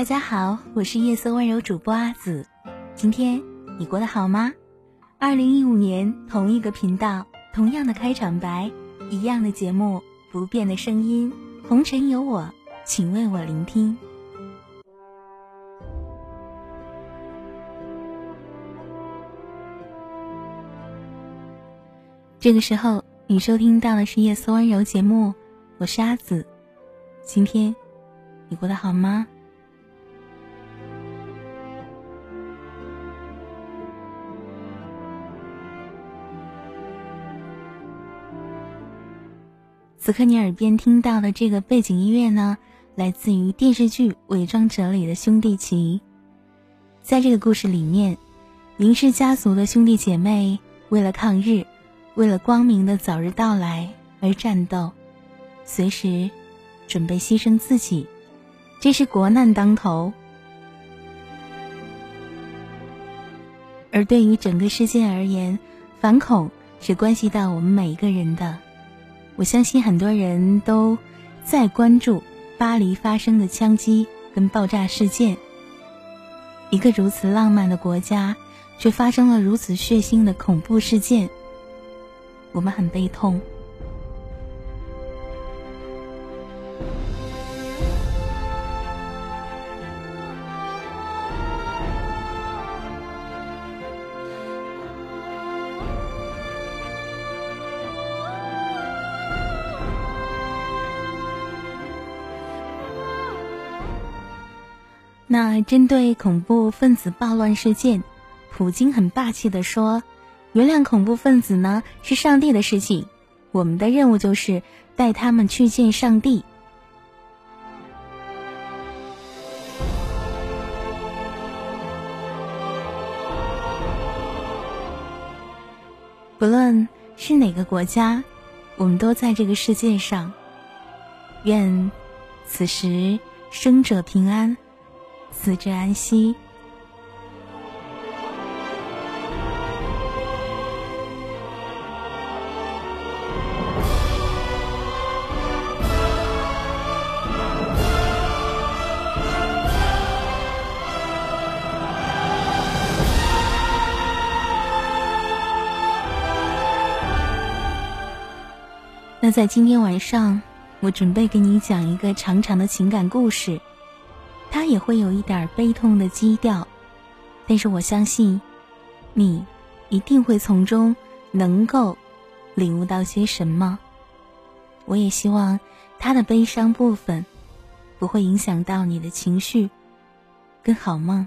[0.00, 2.46] 大家好，我是夜色温柔主播阿紫。
[2.94, 3.42] 今天
[3.78, 4.50] 你过得好吗？
[5.18, 8.70] 二零一五年同一个频道，同样的开场白，
[9.10, 10.00] 一样的节目，
[10.32, 11.30] 不变的声音。
[11.68, 12.50] 红尘有我，
[12.82, 13.94] 请为我聆听。
[22.38, 25.34] 这个时候，你收听到的是夜色温柔节目，
[25.76, 26.46] 我是阿紫。
[27.22, 27.76] 今天
[28.48, 29.26] 你过得好吗？
[40.10, 42.58] 此刻你耳边听到的这个背景音乐呢，
[42.96, 46.00] 来自于电视剧《伪装者》里的兄弟情。
[47.00, 48.18] 在这个故事里面，
[48.76, 51.64] 林氏家族的兄弟姐妹为了抗日，
[52.16, 53.88] 为了光明的早日到来
[54.18, 54.90] 而战斗，
[55.64, 56.28] 随时
[56.88, 58.08] 准备牺牲自己，
[58.80, 60.12] 这是国难当头。
[63.92, 65.56] 而对于整个世界而言，
[66.00, 66.50] 反恐
[66.80, 68.58] 是关系到我们每一个人的。
[69.40, 70.98] 我相信很多人都
[71.46, 72.22] 在关注
[72.58, 75.38] 巴黎发生的枪击跟爆炸事件。
[76.68, 78.36] 一个如此浪漫的国家，
[78.76, 81.30] 却发生了如此血腥的恐怖事件，
[82.52, 83.40] 我们很悲痛。
[105.32, 108.02] 那针对恐怖分子暴乱事件，
[108.50, 110.02] 普京很霸气的说
[110.50, 113.06] ：“原谅恐怖分子呢是上帝的事情，
[113.52, 114.60] 我们的任务就是
[114.96, 116.42] 带他们去见上帝。”
[126.40, 128.24] 不论是哪个国家，
[128.74, 130.32] 我们都在这个世界上。
[131.44, 131.92] 愿
[132.48, 133.20] 此时
[133.52, 134.56] 生者平安。
[135.32, 136.34] 死者安息。
[159.22, 160.40] 那在今天晚上，
[160.80, 163.60] 我准备给你讲一个长长的情感故事。
[164.50, 166.66] 他也会有一点悲痛的基调，
[167.46, 168.40] 但是我相信，
[169.14, 169.44] 你
[169.88, 170.94] 一定会从中
[171.30, 171.96] 能够
[172.54, 173.78] 领悟到些什么。
[174.86, 175.58] 我也希望
[175.98, 177.24] 他的悲伤部分
[177.98, 179.70] 不会影响到你的情绪
[180.62, 181.26] 跟好梦。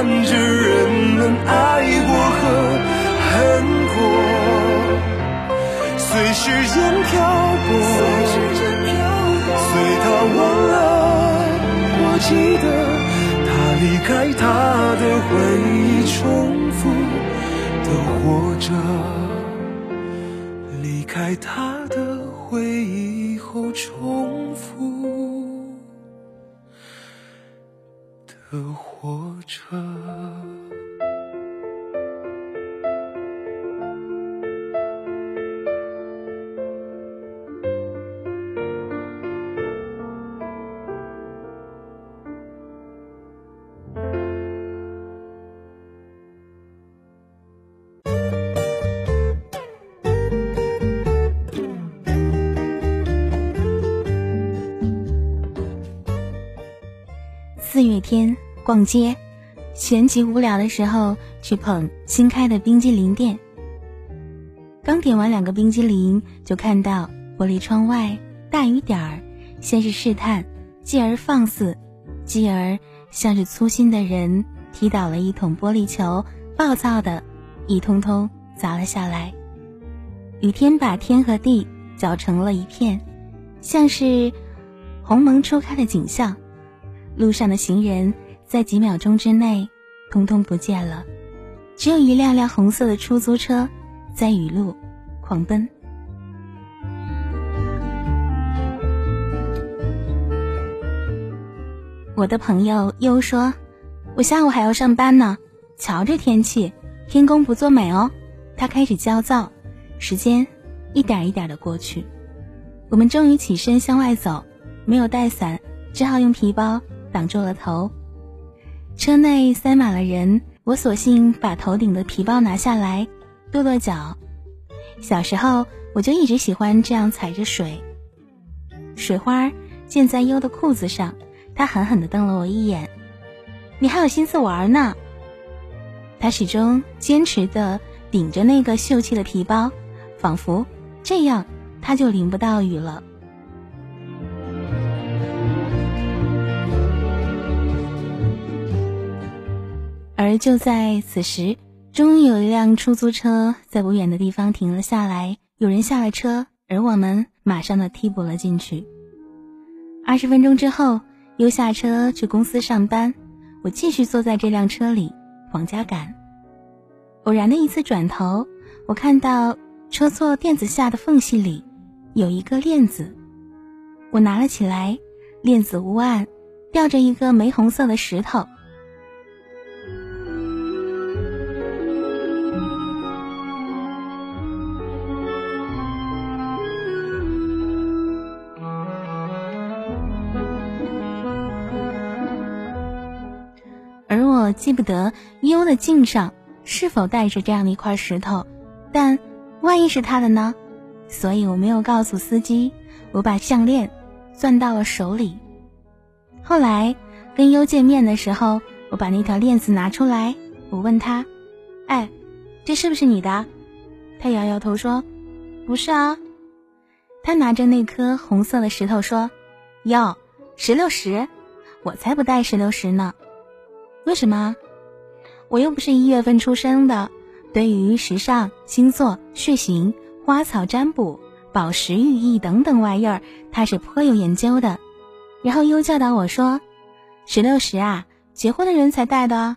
[0.00, 0.88] 看着人
[1.18, 1.52] 们爱
[2.06, 2.40] 过和
[3.28, 3.36] 恨
[3.92, 4.00] 过，
[5.98, 6.42] 随时
[6.72, 7.12] 间漂
[7.66, 7.68] 泊，
[9.68, 9.70] 随
[10.00, 10.04] 他
[10.36, 10.38] 忘
[10.70, 10.74] 了，
[12.00, 12.28] 我记
[12.62, 12.66] 得
[13.44, 13.48] 他
[13.82, 14.08] 离开，
[14.40, 14.42] 他
[14.96, 15.28] 的回
[15.68, 16.18] 忆重
[16.72, 16.80] 复
[17.84, 18.24] 的活
[18.58, 18.72] 着，
[20.80, 21.94] 离开他的
[22.48, 24.39] 回忆后重
[29.50, 29.76] 车。
[57.72, 59.16] 四月天逛街，
[59.80, 63.38] 闲极无聊的时候去捧新开的冰激凌店。
[64.84, 68.18] 刚点完两个冰激凌，就看到玻璃窗外
[68.50, 69.22] 大雨点儿，
[69.58, 70.44] 先是试探，
[70.82, 71.78] 继而放肆，
[72.26, 72.78] 继而
[73.10, 76.26] 像是粗心的人踢倒了一桶玻璃球，
[76.58, 77.22] 暴躁的
[77.66, 79.32] 一通通砸了下来。
[80.42, 81.66] 雨天把天和地
[81.96, 83.00] 搅成了一片，
[83.62, 84.30] 像是
[85.02, 86.36] 鸿蒙初开的景象。
[87.16, 88.12] 路上的行人
[88.50, 89.70] 在几秒钟之内，
[90.10, 91.04] 通通不见了，
[91.76, 93.68] 只有一辆辆红色的出租车
[94.12, 94.74] 在雨路
[95.20, 95.68] 狂奔。
[102.16, 103.54] 我的朋友又说
[104.18, 105.38] ：“我下午还要上班呢，
[105.78, 106.72] 瞧这天气，
[107.06, 108.10] 天公不作美哦。”
[108.58, 109.52] 他开始焦躁。
[110.00, 110.44] 时间
[110.92, 112.04] 一点一点的过去，
[112.88, 114.44] 我们终于起身向外走，
[114.86, 115.60] 没有带伞，
[115.92, 116.80] 只好用皮包。
[117.12, 117.90] 挡住了头，
[119.00, 123.08] 车内塞满了人，我索性把头顶的皮包拿下来，
[123.50, 124.18] 跺跺脚。
[125.00, 127.82] 小时候我就一直喜欢这样踩着水，
[128.96, 129.50] 水花
[129.86, 131.14] 溅在优的裤子上，
[131.54, 132.90] 他狠狠地瞪了我一眼
[133.80, 134.94] ：“你还有心思玩呢？”
[136.20, 137.80] 他始终坚持的
[138.10, 139.72] 顶着那个秀气的皮包，
[140.18, 140.66] 仿佛
[141.02, 141.46] 这样
[141.80, 143.02] 他就淋不到雨了。
[150.22, 151.56] 而就在此时，
[151.94, 158.86] 终于有一辆出租车在不远的地方停了下来，有人下了车，而我们马上的替补了进去。
[160.04, 161.00] 二十分钟之后，
[161.38, 163.14] 又下车去公司上班，
[163.64, 165.10] 我继续坐在这辆车里
[165.54, 166.14] 往家赶。
[167.24, 168.46] 偶然的一次转头，
[168.86, 169.56] 我看到
[169.88, 171.64] 车座垫子下的缝隙里
[172.12, 173.16] 有一个链子，
[174.10, 174.98] 我拿了起来，
[175.40, 176.26] 链子乌暗，
[176.74, 178.46] 吊着一个玫红色的石头。
[194.40, 196.32] 我记不得优的镜上
[196.64, 198.46] 是否带着这样的一块石头，
[198.92, 199.18] 但
[199.60, 200.54] 万一是他的呢？
[201.08, 202.72] 所以我没有告诉司机，
[203.12, 203.90] 我把项链
[204.34, 205.38] 攥到了手里。
[206.42, 206.96] 后来
[207.36, 210.34] 跟优见面的时候，我把那条链子拿出来，
[210.70, 211.26] 我问他
[211.86, 212.08] ：“哎，
[212.64, 213.44] 这是不是你的？”
[214.20, 215.04] 他摇摇头说
[215.66, 216.16] ：“不是啊。”
[217.22, 219.30] 他拿着那颗红色的石头说
[219.84, 220.16] ：“哟，
[220.56, 221.28] 石榴石，
[221.82, 223.12] 我才不带石榴石呢。”
[224.04, 224.56] 为什么？
[225.48, 227.10] 我又不是一月份出生的。
[227.52, 229.92] 对于时尚、星座、血型、
[230.24, 231.18] 花草占卜、
[231.52, 234.78] 宝石寓意等等玩意儿，他是颇有研究的。
[235.42, 236.60] 然后又教导我说
[237.26, 239.56] ：“石榴石啊，结婚的人才戴的。”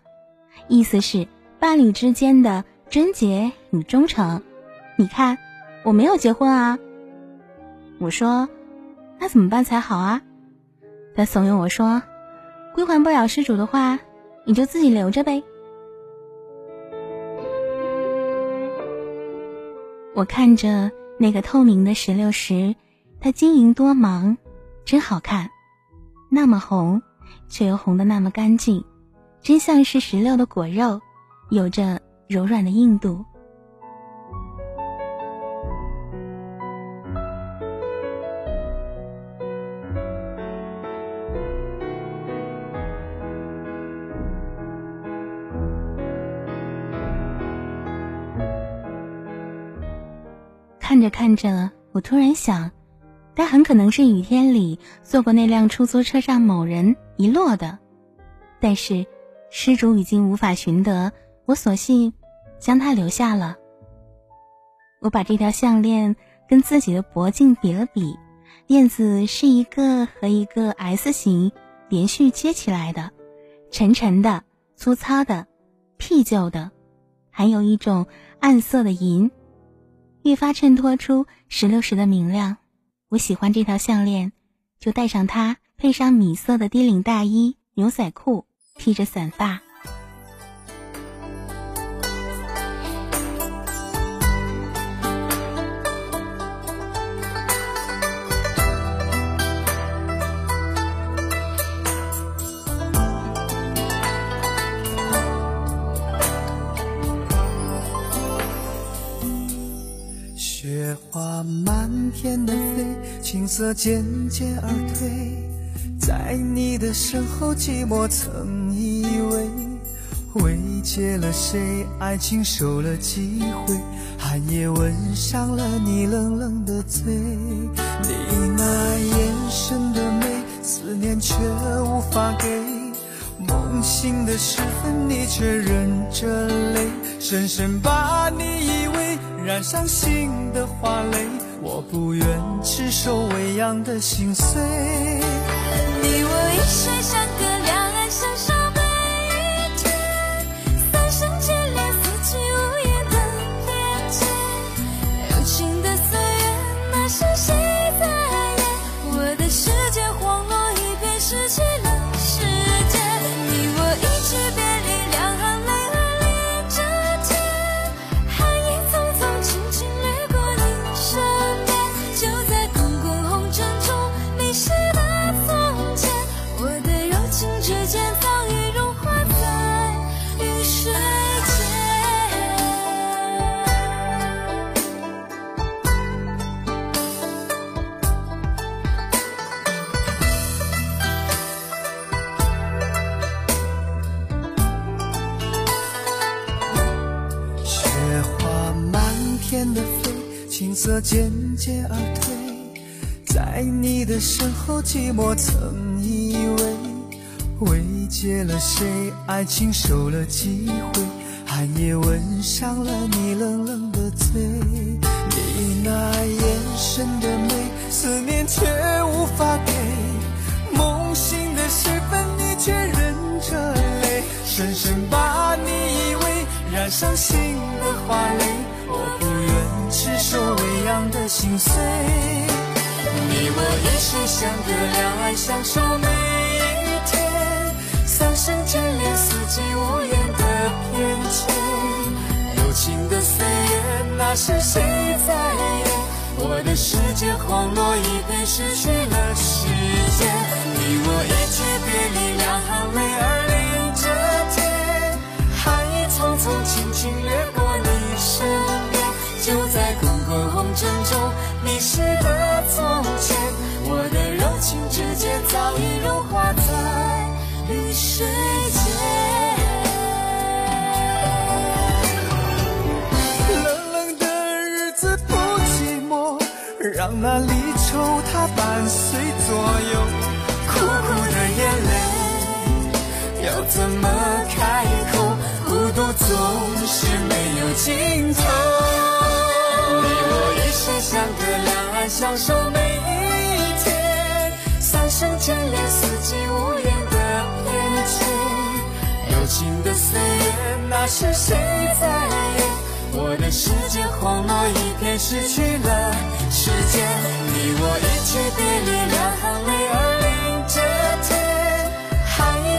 [0.67, 1.27] 意思是
[1.59, 4.41] 伴侣之间的贞洁与忠诚。
[4.97, 5.37] 你看，
[5.83, 6.79] 我没有结婚啊。
[7.99, 8.49] 我说，
[9.19, 10.21] 那怎么办才好啊？
[11.15, 12.01] 他怂恿我说，
[12.73, 13.99] 归还不了失主的话，
[14.45, 15.41] 你就自己留着呗。
[20.15, 22.75] 我看着那个透明的石榴石，
[23.19, 24.37] 它晶莹多芒，
[24.85, 25.49] 真好看，
[26.29, 27.01] 那么红，
[27.47, 28.83] 却又红的那么干净，
[29.41, 31.01] 真像是石榴的果肉，
[31.49, 33.25] 有着柔软的硬度。
[51.03, 52.71] 着看着，我突然想，
[53.35, 57.77] 他很可能是雨天里坐过那辆出租车上某人遗落的，
[58.61, 59.05] 但是
[59.51, 61.11] 失主已经无法寻得，
[61.45, 62.13] 我索性
[62.57, 63.57] 将它留下了。
[65.01, 66.15] 我把这条项链
[66.47, 68.17] 跟自己的脖颈比了比，
[68.65, 71.51] 链子是一个和一个 S 型
[71.89, 73.11] 连续接起来的，
[73.69, 74.41] 沉沉的、
[74.77, 75.45] 粗糙的、
[75.97, 76.71] 屁旧的，
[77.29, 78.07] 还有一种
[78.39, 79.29] 暗色的银。
[80.23, 82.57] 愈发衬托出石榴石的明亮。
[83.09, 84.31] 我喜欢这条项链，
[84.79, 89.61] 就戴上它，配上米色的低领大衣、牛仔裤，披着散发。
[111.13, 115.47] 花漫天的飞，青色渐渐而退，
[115.99, 119.47] 在你的身后，寂寞曾以为
[120.41, 123.79] 慰藉了谁，爱情受了几回，
[124.17, 130.25] 寒夜吻上了你冷冷的嘴，你那眼神的美，
[130.63, 131.35] 思念却
[131.83, 132.59] 无法给，
[133.37, 136.87] 梦醒的时分，你却忍着泪，
[137.19, 139.02] 深深把你依偎。
[139.45, 141.27] 染上心的花蕾，
[141.61, 142.25] 我不愿
[142.63, 144.61] 赤手喂养的心碎。
[146.01, 148.52] 你我一生相隔两岸，相守
[204.83, 208.85] 寂寞曾以为慰藉了谁，
[209.25, 211.01] 爱情受了几回，
[211.45, 215.91] 寒夜吻上了你冷冷的嘴，你那
[216.25, 217.49] 眼神的美，
[217.89, 218.65] 思念却
[219.05, 219.71] 无法给，
[220.77, 227.37] 梦醒的时分，你却忍着泪，深深把你依偎，染上心
[227.79, 228.45] 的花蕾，
[228.87, 230.57] 我不愿赤手。
[231.11, 231.73] 的心碎，
[233.33, 237.17] 你我一生相隔两岸，相守每一天，
[238.05, 240.43] 三生眷恋，四季无言的
[240.91, 240.93] 偏
[241.33, 241.41] 见。
[242.57, 243.81] 有情的岁月，
[244.19, 244.83] 那是谁
[245.25, 245.65] 在演？
[246.37, 250.29] 我的世界荒漠一片，失去了时间。
[250.77, 253.57] 你我一句别离，两行泪儿连
[253.97, 254.05] 着
[254.53, 254.61] 天，
[255.57, 257.65] 寒意匆匆，轻轻掠过，
[259.43, 261.19] 就在滚滚红尘中。
[261.65, 263.35] 迷失的从前，
[263.83, 266.63] 我的柔情指尖早已融化在
[267.67, 268.25] 绿水
[268.71, 268.81] 间。
[273.51, 274.25] 冷冷的
[274.69, 276.41] 日子不寂寞，
[276.95, 279.51] 让那离愁它伴随左
[279.91, 279.99] 右。
[280.69, 281.93] 苦苦的眼泪
[283.45, 284.07] 要怎么
[284.55, 285.13] 开口？
[285.65, 286.27] 孤独总
[286.87, 286.95] 是
[287.27, 289.02] 没有尽头。
[290.83, 297.17] 相隔两岸，相守每一天，三生眷恋，四季无言的
[297.63, 297.73] 恋
[298.05, 298.27] 情，
[299.31, 301.55] 友情的岁月，那是谁
[302.01, 302.07] 在
[302.57, 302.67] 演？
[303.13, 306.13] 我的世界荒漠一片，失去了
[306.51, 307.07] 时间。
[307.53, 310.32] 你我一起别离，两行泪儿泪。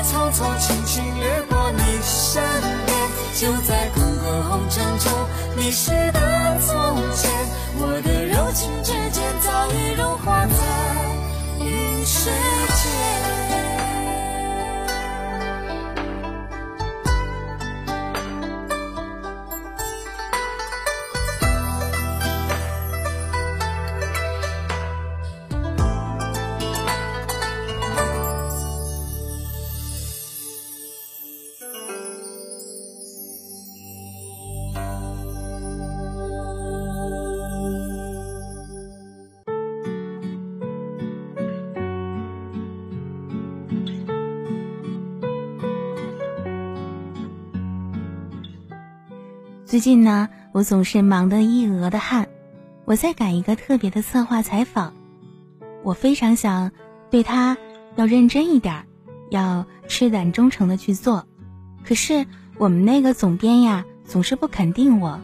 [0.05, 2.43] 匆匆，轻轻掠过你身
[2.87, 2.97] 边，
[3.35, 5.11] 就在滚滚红尘中
[5.57, 6.73] 迷失的从
[7.17, 7.31] 前。
[7.77, 10.53] 我的柔情之间早已融化在
[11.59, 13.44] 云水间。
[49.75, 52.29] 最近呢，我总是忙得一额的汗。
[52.85, 54.95] 我在赶一个特别的策划采访，
[55.83, 56.71] 我非常想
[57.11, 57.59] 对他
[57.97, 58.87] 要认真一点，
[59.33, 61.27] 要赤胆忠诚的去做。
[61.85, 62.25] 可是
[62.57, 65.19] 我们那个总编呀，总是不肯定我，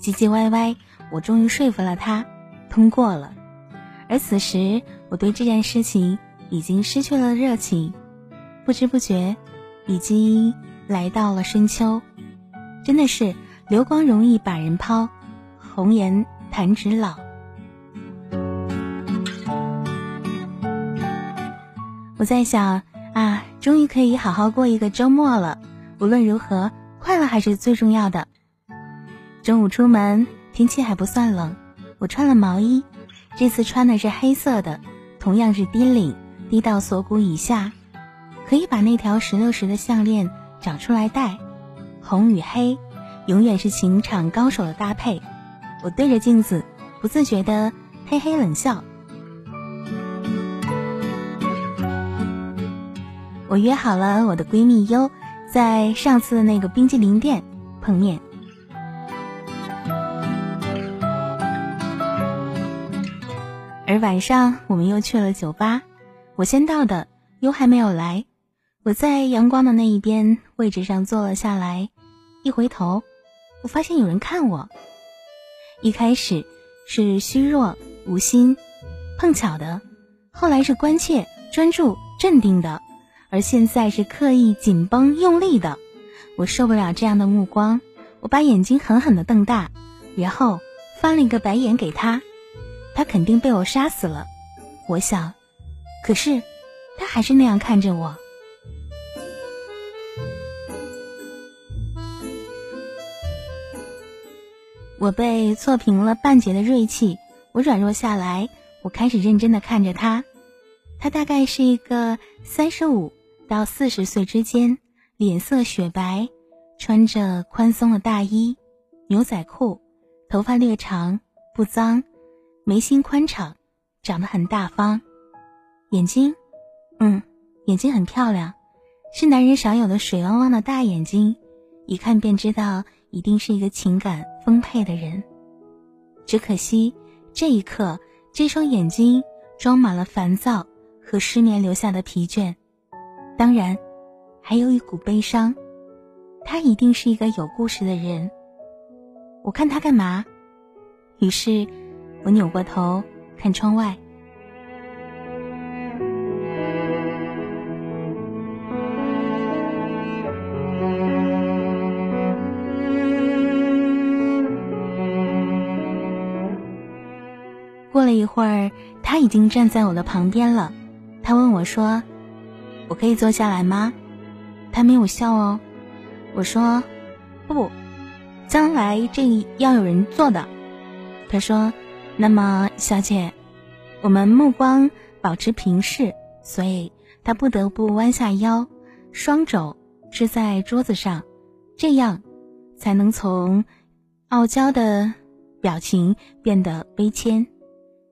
[0.00, 0.74] 唧唧歪歪。
[1.12, 2.24] 我终于说服了他，
[2.70, 3.34] 通过了。
[4.08, 7.92] 而此时，我对这件事情已经失去了热情，
[8.64, 9.36] 不知不觉，
[9.86, 10.54] 已经
[10.86, 12.00] 来到了深秋，
[12.86, 13.34] 真的是。
[13.70, 15.08] 流光容易把人抛，
[15.60, 17.14] 红颜弹指老。
[22.16, 22.82] 我在想
[23.14, 25.56] 啊，终于可以好好过一个周末了。
[26.00, 28.26] 无论如何，快乐还是最重要的。
[29.44, 31.54] 中午出门，天气还不算冷，
[31.98, 32.82] 我穿了毛衣。
[33.36, 34.80] 这次穿的是黑色的，
[35.20, 36.16] 同样是低领，
[36.50, 37.70] 低到锁骨以下，
[38.48, 40.28] 可以把那条石榴石的项链
[40.60, 41.38] 找出来戴，
[42.02, 42.76] 红与黑。
[43.26, 45.20] 永远是情场高手的搭配。
[45.82, 46.64] 我对着镜子，
[47.00, 47.72] 不自觉的
[48.06, 48.84] 嘿嘿冷笑。
[53.48, 55.10] 我约好了我的闺蜜优，
[55.52, 57.42] 在上次的那个冰激凌店
[57.80, 58.20] 碰面。
[63.86, 65.82] 而晚上我们又去了酒吧，
[66.36, 67.08] 我先到的，
[67.40, 68.24] 优还没有来。
[68.84, 71.88] 我在阳光的那一边位置上坐了下来，
[72.44, 73.02] 一回头。
[73.62, 74.68] 我发现有人看我，
[75.82, 76.44] 一开始
[76.86, 78.56] 是虚弱无心，
[79.18, 79.80] 碰巧的；
[80.32, 82.80] 后来是关切专注镇定的，
[83.28, 85.76] 而现在是刻意紧绷用力的。
[86.38, 87.80] 我受不了这样的目光，
[88.20, 89.70] 我把眼睛狠狠的瞪大，
[90.16, 90.58] 然后
[90.98, 92.22] 翻了一个白眼给他。
[92.94, 94.26] 他肯定被我杀死了，
[94.88, 95.34] 我想。
[96.02, 96.42] 可是
[96.98, 98.16] 他还是那样看着我。
[105.00, 107.16] 我被挫平了半截的锐气，
[107.52, 108.50] 我软弱下来，
[108.82, 110.24] 我开始认真的看着他。
[110.98, 113.10] 他大概是一个三十五
[113.48, 114.76] 到四十岁之间，
[115.16, 116.28] 脸色雪白，
[116.78, 118.58] 穿着宽松的大衣、
[119.08, 119.80] 牛仔裤，
[120.28, 121.20] 头发略长，
[121.54, 122.04] 不脏，
[122.64, 123.56] 眉心宽敞，
[124.02, 125.00] 长得很大方，
[125.92, 126.34] 眼睛，
[126.98, 127.22] 嗯，
[127.64, 128.52] 眼睛很漂亮，
[129.14, 131.36] 是男人少有的水汪汪的大眼睛，
[131.86, 134.26] 一看便知道一定是一个情感。
[134.44, 135.22] 丰沛的人，
[136.26, 136.94] 只可惜
[137.32, 137.98] 这一刻，
[138.32, 139.22] 这双眼睛
[139.58, 140.66] 装满了烦躁
[141.04, 142.54] 和失眠留下的疲倦，
[143.36, 143.76] 当然，
[144.42, 145.54] 还有一股悲伤。
[146.44, 148.30] 他一定是一个有故事的人。
[149.44, 150.24] 我看他干嘛？
[151.18, 151.66] 于是，
[152.24, 153.02] 我扭过头
[153.36, 153.96] 看窗外。
[168.32, 168.70] 会儿，
[169.02, 170.72] 他已经站在我的旁边了。
[171.22, 172.02] 他问我说
[172.88, 173.92] ：“我可以坐下来吗？”
[174.72, 175.58] 他没有笑哦。
[176.34, 176.84] 我说
[177.48, 177.70] ：“不，
[178.46, 180.46] 将来这要有人坐的。”
[181.28, 181.72] 他说
[182.16, 183.32] ：“那么，小姐，
[184.00, 184.90] 我们目光
[185.20, 186.14] 保持平视，
[186.44, 186.92] 所以
[187.24, 188.68] 他不得不弯下腰，
[189.10, 189.76] 双肘
[190.12, 191.24] 支在桌子上，
[191.76, 192.22] 这样
[192.78, 193.64] 才能从
[194.28, 195.12] 傲娇的
[195.60, 197.48] 表情变得悲谦。”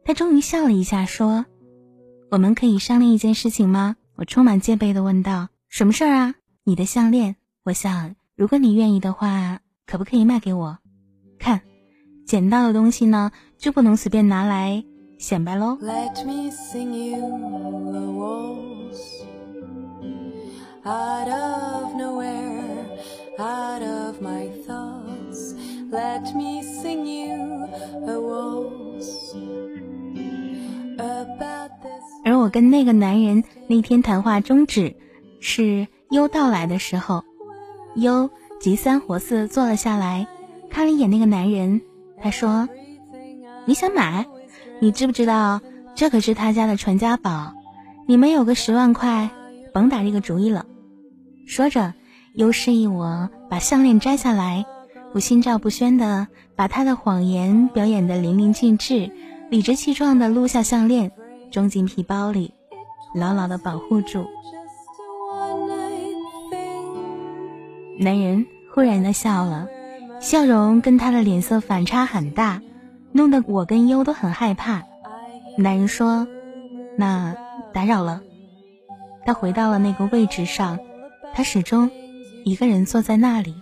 [0.08, 1.44] 他终于笑了一下，说
[2.32, 10.78] ：“我们可以商量一件事情吗？”我充满戒备的问道：“什么事儿啊？”你的项链，我想，如果你愿意的话，可不可以卖给我？
[11.38, 11.60] 看，
[12.24, 14.82] 捡到的东西呢，就不能随便拿来
[15.18, 15.76] 显摆喽。
[15.82, 17.22] let me sing you
[17.94, 19.24] a waltz
[20.86, 22.86] Out of nowhere,
[23.38, 25.54] out of my thoughts.
[25.92, 27.68] Let me sing you
[28.06, 29.36] a waltz.
[32.24, 34.96] 而我跟那个男人那天谈话终止，
[35.40, 37.24] 是优到来的时候，
[37.94, 38.30] 优
[38.60, 40.26] 急三火四坐了下来，
[40.70, 41.80] 看了一眼那个男人，
[42.20, 42.68] 他说
[43.66, 44.26] ：“你想买？
[44.80, 45.60] 你知不知道
[45.94, 47.54] 这可是他家的传家宝？
[48.06, 49.30] 你们有个十万块，
[49.72, 50.66] 甭打这个主意了。”
[51.46, 51.94] 说着，
[52.34, 54.64] 优示意我把项链摘下来。
[55.14, 59.10] 我心照不宣的把他的谎言表演的淋漓尽致，
[59.50, 61.10] 理直气壮的撸下项链，
[61.50, 62.52] 装进皮包里，
[63.14, 64.26] 牢牢的保护住。
[67.98, 69.66] 男人忽然的笑了，
[70.20, 72.60] 笑容跟他的脸色反差很大，
[73.12, 74.82] 弄得我跟优都很害怕。
[75.56, 76.28] 男人说
[76.96, 77.34] ：“那
[77.72, 78.20] 打扰了。”
[79.24, 80.78] 他回到了那个位置上，
[81.32, 81.90] 他始终
[82.44, 83.54] 一个人坐在那里。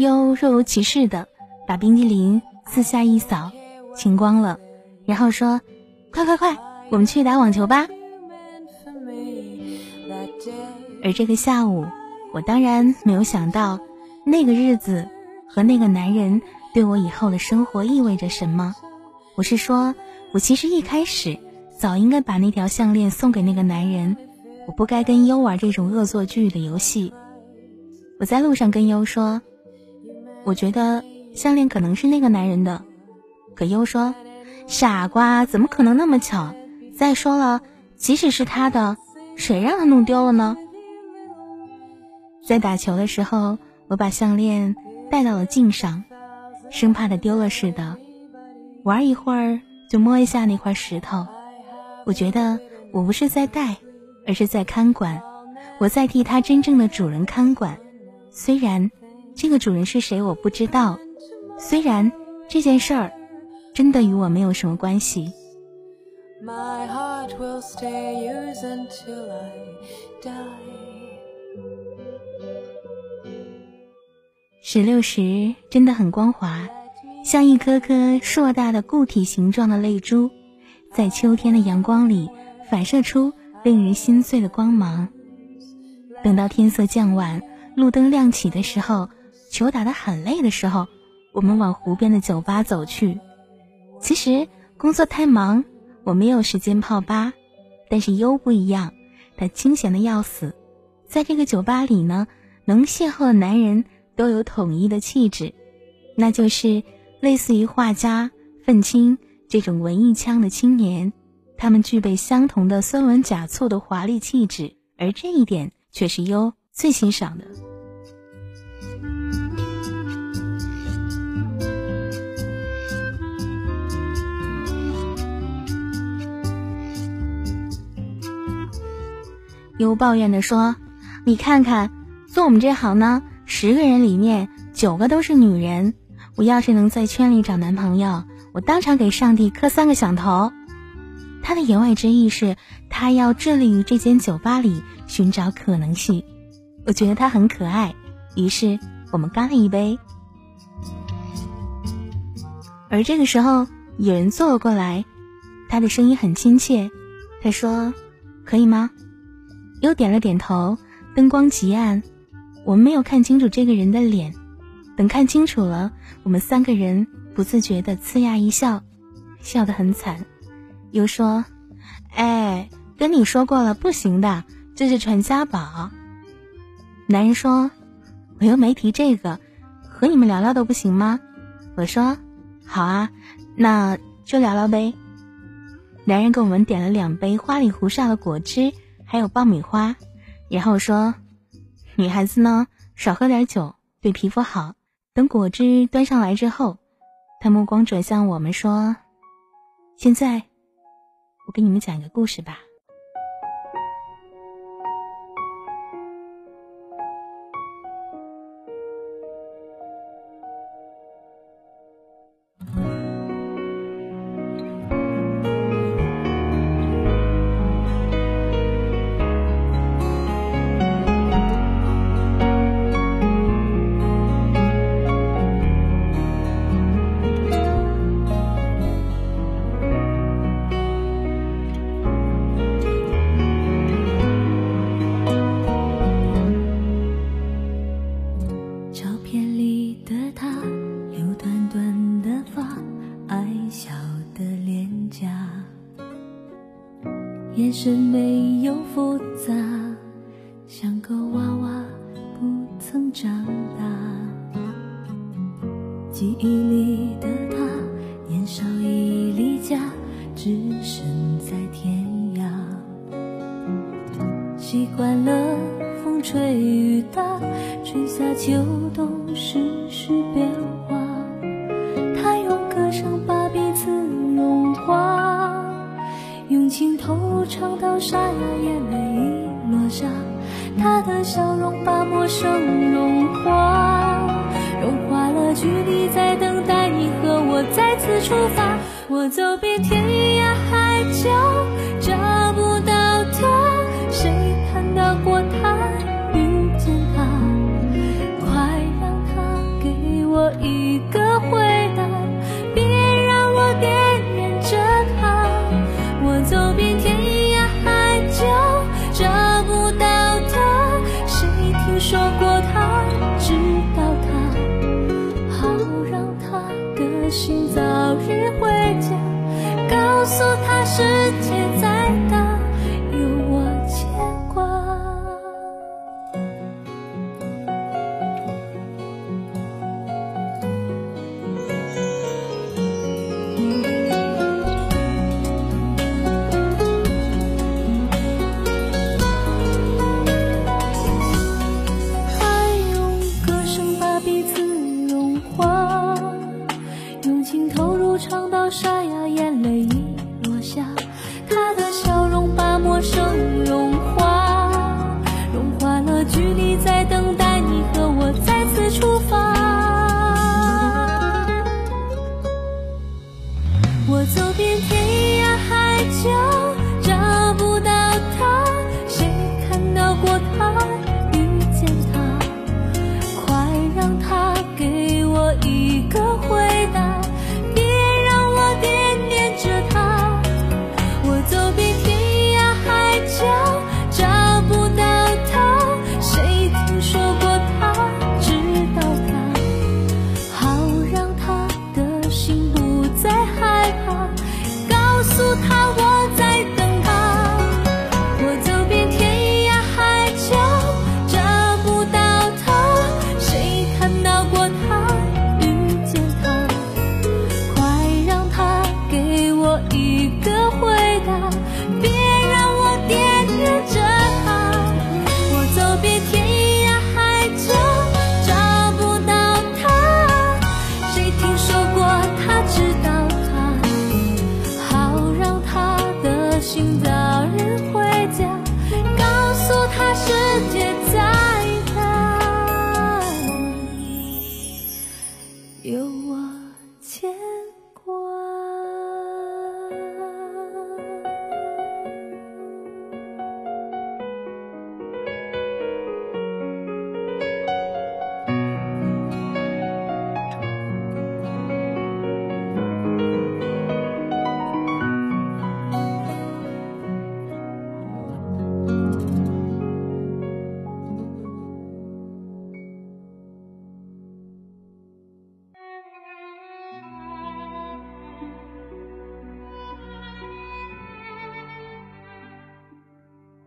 [0.00, 1.28] 优若无其事的
[1.66, 3.52] 把冰激凌四下一扫，
[3.94, 4.58] 清光了，
[5.04, 5.60] 然后说
[6.10, 6.56] ：“快快快，
[6.90, 7.86] 我们去打网球吧。”
[11.04, 11.84] 而这个下午，
[12.32, 13.78] 我当然没有想到
[14.24, 15.06] 那个日子
[15.46, 16.40] 和那个男人
[16.72, 18.74] 对我以后的生活意味着什么。
[19.36, 19.94] 我是说，
[20.32, 21.38] 我其实一开始
[21.78, 24.16] 早应该把那条项链送给那个男人，
[24.66, 27.12] 我不该跟优玩这种恶作剧的游戏。
[28.18, 29.42] 我在路上跟优说，
[30.44, 32.82] 我觉得项链可能是那个男人的，
[33.54, 34.14] 可优说，
[34.66, 36.54] 傻瓜，怎么可能那么巧？
[36.96, 37.60] 再说了，
[37.96, 38.96] 即使是他的，
[39.36, 40.56] 谁让他弄丢了呢？
[42.46, 44.74] 在打球的时候，我把项链
[45.10, 46.04] 戴到了颈上，
[46.70, 47.96] 生怕它丢了似的。
[48.82, 51.26] 玩一会儿就摸一下那块石头，
[52.06, 52.58] 我觉得
[52.92, 53.76] 我不是在戴，
[54.26, 55.22] 而是在看管，
[55.78, 57.78] 我在替它真正的主人看管。
[58.30, 58.90] 虽然
[59.40, 60.98] 这个主人是谁我不知道，
[61.58, 62.12] 虽然
[62.46, 63.10] 这件事儿
[63.72, 65.32] 真的与我没有什么关系。
[66.44, 69.50] My heart will stay yours until I
[70.20, 70.34] die.
[74.60, 76.68] 石榴石真的很光滑，
[77.24, 80.28] 像一颗颗硕大的固体形状的泪珠，
[80.92, 82.28] 在秋天的阳光里
[82.68, 83.32] 反射出
[83.64, 85.08] 令人心碎的光芒。
[86.22, 87.40] 等到天色将晚，
[87.74, 89.08] 路灯亮起的时候，
[89.50, 90.86] 球打得很累的时候，
[91.32, 93.18] 我们往湖边的酒吧走去。
[94.00, 94.46] 其实
[94.78, 95.64] 工作太忙，
[96.04, 97.32] 我没有时间泡吧，
[97.90, 98.94] 但是优不一样，
[99.36, 100.54] 他清闲的要死。
[101.08, 102.28] 在这个酒吧里呢，
[102.64, 103.84] 能邂逅的男人
[104.14, 105.52] 都有统一的气质，
[106.16, 106.84] 那就是
[107.20, 108.30] 类似于画家、
[108.64, 111.12] 愤青这种文艺腔的青年，
[111.58, 117.44] 他们具备相同的酸文假醋的华丽气质，而这一点却是优最欣赏的。
[129.80, 130.76] 又抱怨的说
[131.24, 131.90] ：“你看看，
[132.26, 135.94] 做我们这行呢，十个人里面九个都是女人。
[136.36, 140.52] 我要是能在圈里找男朋友，我当场给上帝磕三个响头。”
[141.42, 142.58] 他的言外之意是，
[142.90, 146.24] 他要致力于这间酒吧里寻找可能性。
[146.84, 147.94] 我觉得他很可爱，
[148.36, 148.78] 于是
[149.12, 149.98] 我们干了一杯。
[152.90, 153.66] 而这个时候，
[153.96, 155.06] 有人坐了过来，
[155.70, 156.90] 他的声音很亲切，
[157.42, 157.94] 他说
[158.44, 158.90] ：“可以吗？”
[159.80, 160.78] 又点了点头。
[161.12, 162.02] 灯光极暗，
[162.64, 164.32] 我们没有看清楚这个人的脸。
[164.96, 168.82] 等看清楚了，我们三个人不自觉的呲牙一笑，
[169.40, 170.24] 笑得很惨。
[170.92, 171.44] 又说
[172.14, 174.44] ：“哎，跟你说过了，不行的，
[174.76, 175.90] 这是传家宝。”
[177.08, 177.70] 男人说
[178.38, 179.40] ：“我又没提这个，
[179.82, 181.18] 和你们聊聊都不行吗？”
[181.74, 182.16] 我说
[182.64, 183.10] ：“好啊，
[183.56, 184.94] 那就聊聊呗。”
[186.04, 188.72] 男人给我们点了两杯花里胡哨的果汁，
[189.10, 189.96] 还有爆米花，
[190.48, 191.12] 然后说
[191.98, 194.74] ：“女孩子呢，少喝点酒，对皮肤好。”
[195.12, 196.78] 等果汁端上来之后，
[197.40, 198.94] 他目光转向我们说
[199.98, 200.40] ：“现在，
[201.48, 202.60] 我给你们讲一个故事吧。”
[277.50, 278.32] 唱到沙哑，
[278.62, 280.06] 眼泪已落下。
[280.78, 284.46] 他的笑容把陌生融化，
[284.80, 288.78] 融化了距离，在等待你和我再次出发。
[289.08, 291.28] 我走遍天涯海角，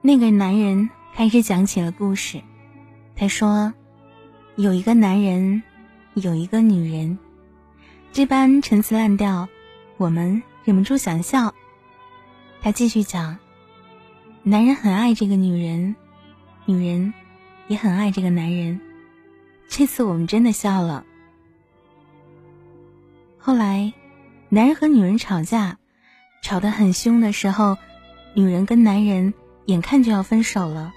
[0.06, 2.42] 那个男人开始讲起了故事。
[3.16, 3.74] 他说
[4.58, 5.64] ：“有一个男人，
[6.14, 7.18] 有一个女人，
[8.12, 9.48] 这般陈词滥调，
[9.96, 11.56] 我们忍不住想笑。”
[12.62, 13.38] 他继续讲
[14.44, 15.96] ：“男人很爱这个女人，
[16.66, 17.14] 女人
[17.70, 18.82] 也很爱这个男人。
[19.70, 21.06] 这次我们真的笑了。”
[23.40, 23.94] 后来，
[24.50, 25.78] 男人和女人吵架，
[26.42, 27.78] 吵得很凶的时候，
[28.34, 29.34] 女人跟男人。
[29.66, 30.94] 眼看就要分手了，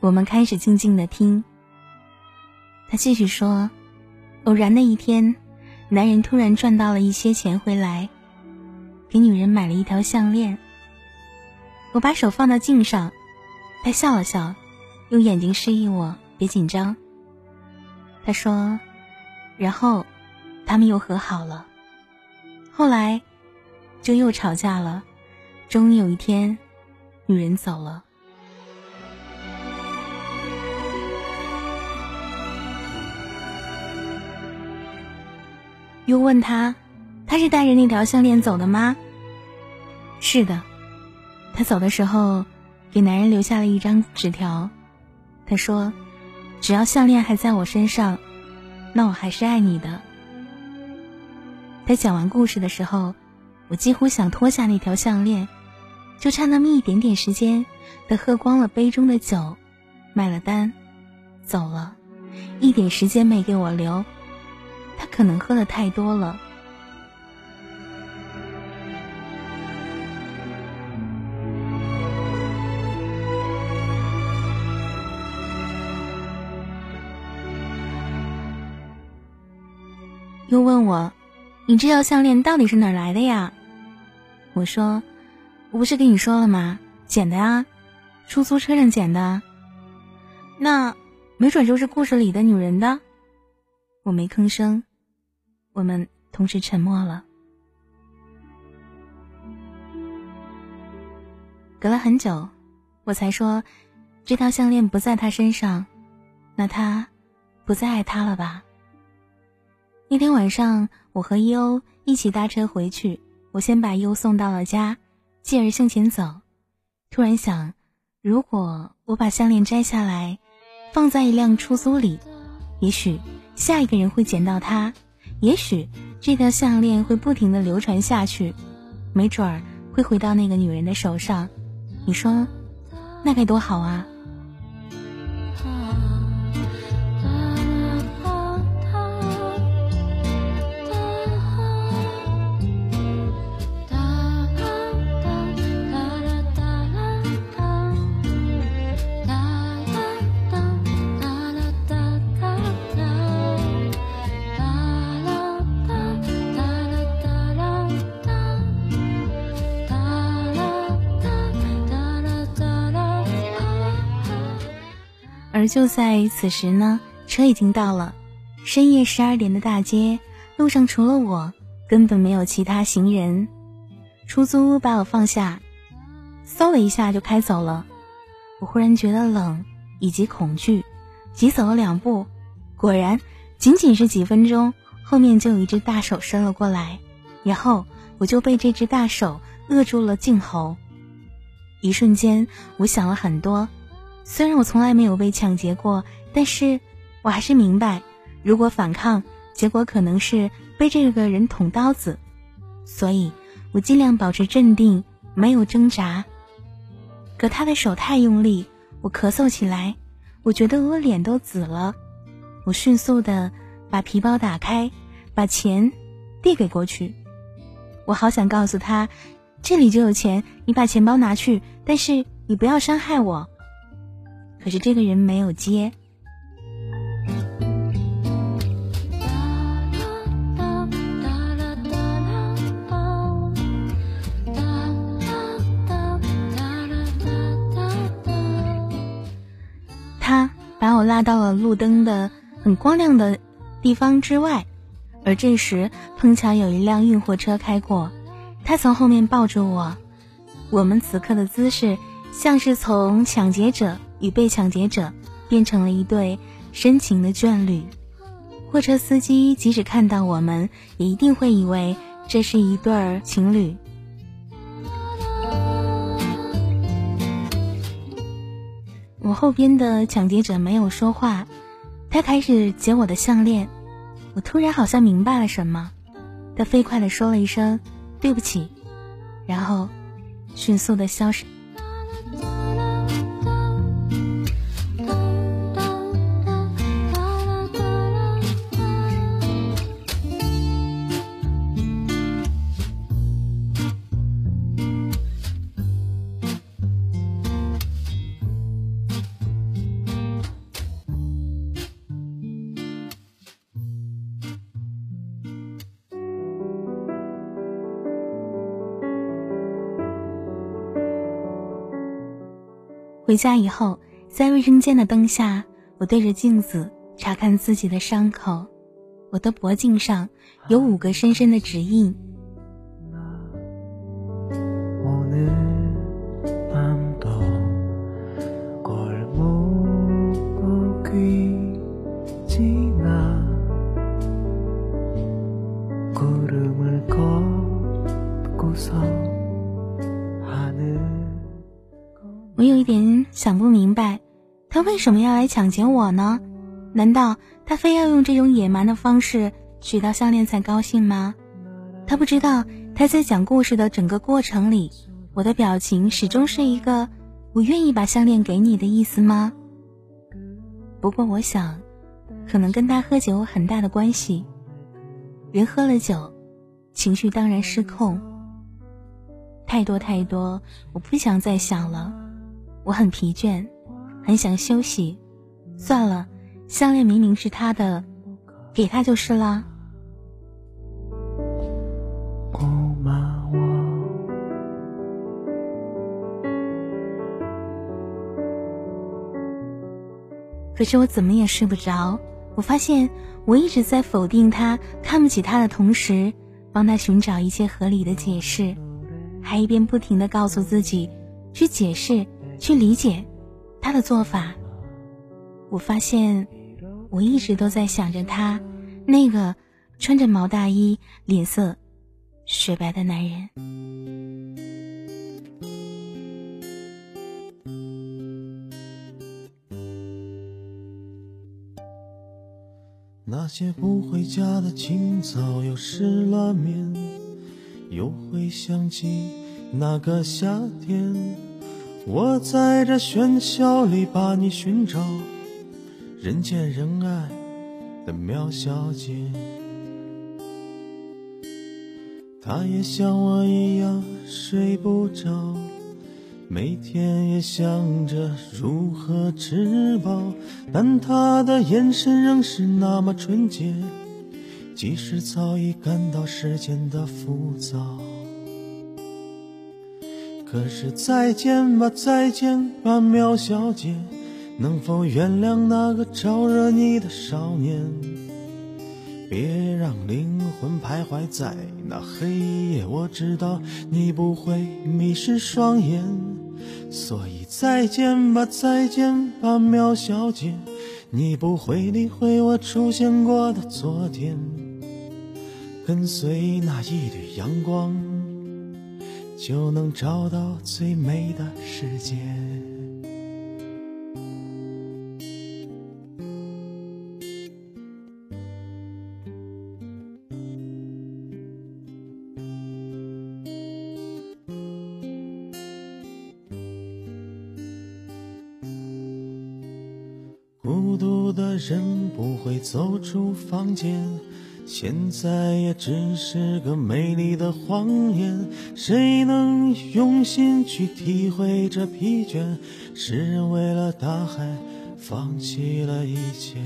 [0.00, 1.44] 我们开始静静的听。
[2.88, 3.70] 他继续说
[4.44, 5.34] ：“偶然的一天，
[5.88, 8.10] 男人突然赚到了一些钱回来，
[9.08, 10.58] 给女人买了一条项链。
[11.92, 13.12] 我把手放到镜上，
[13.82, 14.54] 他笑了笑，
[15.08, 16.96] 用眼睛示意我别紧张。
[18.26, 18.78] 他说，
[19.56, 20.04] 然后
[20.66, 21.66] 他们又和好了。
[22.72, 23.22] 后来
[24.02, 25.02] 就又吵架了。
[25.70, 26.58] 终于有一天。”
[27.32, 28.04] 女人走了，
[36.04, 36.74] 又问他，
[37.26, 38.96] 他是带着那条项链走的吗？
[40.20, 40.60] 是的，
[41.54, 42.44] 他走的时候，
[42.90, 44.68] 给男人留下了一张纸条。
[45.46, 45.92] 他说
[46.60, 48.18] ：“只要项链还在我身上，
[48.92, 50.00] 那我还是爱你的。”
[51.86, 53.14] 他讲完故事的时候，
[53.68, 55.48] 我几乎想脱下那条项链，
[56.22, 57.66] 就差那么一点点时间，
[58.06, 59.56] 他喝光了杯中的酒，
[60.14, 60.72] 买了单，
[61.44, 61.96] 走了，
[62.60, 64.04] 一点时间没给我留。
[64.96, 66.38] 他可能喝的太多了。
[80.46, 81.12] 又问我
[81.66, 83.52] ：“你这条项链到底是哪儿来的呀？”
[84.54, 85.02] 我说
[85.72, 86.78] ：“我不是跟你说了吗？
[87.06, 87.64] 捡的啊，
[88.28, 89.40] 出租车上捡的。
[90.58, 90.94] 那
[91.38, 93.00] 没准就是故事里的女人的。”
[94.04, 94.84] 我没吭声，
[95.72, 97.24] 我们同时沉默了。
[101.80, 102.48] 隔了很久，
[103.04, 103.64] 我才说
[104.26, 105.86] ：“这条项链不在他身上，
[106.54, 107.08] 那他
[107.64, 108.62] 不再爱他了吧？”
[110.08, 113.18] 那天晚上，我和伊欧一起搭车回去。
[113.52, 114.96] 我先把伊欧送到了家，
[115.42, 116.40] 继而向前走。
[117.10, 117.74] 突然想，
[118.22, 120.38] 如果我把项链摘下来，
[120.92, 122.18] 放在一辆出租里，
[122.80, 123.20] 也许
[123.56, 124.94] 下一个人会捡到它，
[125.40, 125.88] 也许
[126.20, 128.54] 这条项链会不停的流传下去，
[129.12, 131.48] 没准儿会回到那个女人的手上。
[132.06, 132.46] 你说，
[133.22, 134.06] 那该多好啊！
[165.62, 166.98] 而就在此时呢，
[167.28, 168.12] 车已经到了。
[168.64, 170.18] 深夜十二点的大街，
[170.56, 171.52] 路上除了我，
[171.88, 173.46] 根本没有其他行人。
[174.26, 175.60] 出租屋把我放下，
[176.44, 177.86] 嗖的一下就开走了。
[178.60, 179.64] 我忽然觉得冷
[180.00, 180.84] 以及恐惧，
[181.32, 182.26] 急走了两步，
[182.76, 183.20] 果然，
[183.56, 186.98] 仅仅是几分钟，后面就有一只大手伸了过来，
[187.44, 187.86] 然后
[188.18, 190.76] 我就被这只大手扼住了颈喉。
[191.82, 192.48] 一瞬间，
[192.78, 193.68] 我想了很多。
[194.24, 196.80] 虽然我从来没有被抢劫过，但是
[197.22, 198.02] 我还是明白，
[198.42, 199.22] 如果反抗，
[199.54, 202.18] 结果可能是被这个人捅刀子，
[202.84, 203.32] 所以
[203.72, 205.04] 我尽量保持镇定，
[205.34, 206.24] 没有挣扎。
[207.36, 208.66] 可他的手太用力，
[209.00, 209.96] 我咳嗽起来，
[210.42, 211.94] 我觉得我脸都紫了。
[212.64, 213.50] 我迅速的
[213.90, 214.90] 把皮包打开，
[215.34, 215.92] 把钱
[216.40, 217.14] 递给过去。
[218.04, 219.08] 我好想告诉他，
[219.62, 223.48] 这里就有钱，你把钱包拿去，但是你不要伤害我。
[224.62, 225.92] 可是这个人没有接。
[240.20, 242.30] 他把我拉到了路灯的
[242.62, 243.38] 很光亮的
[243.82, 244.64] 地方之外，
[245.24, 248.12] 而这时碰巧有一辆运货车开过，
[248.64, 249.96] 他从后面抱住我，
[250.70, 251.98] 我们此刻的姿势
[252.32, 253.98] 像是从抢劫者。
[254.22, 255.12] 与被抢劫者
[255.50, 256.38] 变成了一对
[256.72, 257.82] 深情的眷侣。
[258.70, 261.94] 货车司机即使看到我们，也一定会以为
[262.26, 263.76] 这是一对儿情侣。
[269.18, 271.46] 我后边的抢劫者没有说话，
[272.08, 273.68] 他开始解我的项链。
[274.34, 275.92] 我突然好像明白了什么，
[276.56, 277.78] 他飞快的说了一声
[278.20, 278.68] “对不起”，
[279.46, 279.88] 然后
[280.54, 281.44] 迅速的消失。
[313.32, 315.64] 回家以后，在卫生间的灯下，
[315.96, 318.66] 我对着镜子查看自己的伤口。
[319.30, 320.28] 我的脖颈上
[320.68, 322.14] 有五个深深的指印。
[343.42, 344.20] 想不明白，
[344.70, 346.38] 他为什么要来抢劫我呢？
[346.92, 351.34] 难道他非要用这种野蛮的方式取到项链才高兴吗？
[352.06, 352.64] 他不知道
[352.94, 354.92] 他在讲故事的整个过程里，
[355.34, 357.08] 我的表情始终是一个
[357.52, 359.52] 我愿意把项链给你的意思吗？
[361.00, 361.80] 不过我想，
[362.46, 364.44] 可能跟他喝酒有很大的关系。
[365.50, 366.32] 人喝了酒，
[366.92, 368.20] 情绪当然失控。
[369.66, 370.62] 太多太多，
[370.92, 372.21] 我不想再想了。
[372.84, 373.66] 我很疲倦，
[374.24, 375.18] 很想休息。
[375.76, 376.28] 算了。
[376.68, 378.02] 项链明明是他的，
[378.72, 379.62] 给他就是啦。
[390.74, 392.18] 可是我怎么也睡不着。
[392.54, 393.08] 我发现
[393.44, 396.32] 我一直在否定他、看不起他的同时，
[396.72, 398.74] 帮他寻找一些合理的解释，
[399.42, 401.08] 还一边不停的告诉自己
[401.52, 402.26] 去解释、
[402.62, 403.24] 去理解
[403.80, 404.54] 他的做法。
[405.68, 406.46] 我发现。
[407.10, 408.58] 我一直都在想着他，
[409.06, 409.54] 那个
[409.98, 411.76] 穿着毛大衣、脸色
[412.46, 413.50] 雪白的男人。
[423.26, 426.94] 那些不回家的清早，又失了眠，
[427.90, 429.28] 又会想起
[429.70, 431.14] 那个夏天，
[432.04, 435.00] 我在这喧嚣里把你寻找。
[436.20, 437.28] 人见人爱
[438.04, 439.12] 的苗小姐，
[442.40, 445.56] 她也像我一样睡不着，
[446.48, 450.22] 每天也想着如何吃饱，
[450.72, 453.74] 但她的眼神仍是那么纯洁，
[454.74, 457.98] 即使早已感到世间的浮躁。
[460.52, 463.94] 可是再见吧，再见吧，苗小姐。
[464.58, 467.82] 能否原谅那个招惹你的少年？
[469.30, 472.86] 别让灵魂徘徊在那黑夜。
[472.86, 476.04] 我知道你不会迷失双眼，
[476.90, 480.52] 所以再见吧，再见吧，苗小姐。
[481.08, 484.38] 你不会理会我出现过的昨天，
[485.86, 487.96] 跟随那一缕阳光，
[489.44, 492.14] 就能找到最美的世界。
[510.62, 514.08] 孤独的人不会走出房间，
[514.64, 518.48] 现在也只是个美丽的谎言。
[518.74, 522.56] 谁能用心去体会这疲倦？
[522.94, 524.48] 诗人为了大海
[524.96, 526.58] 放弃了一切。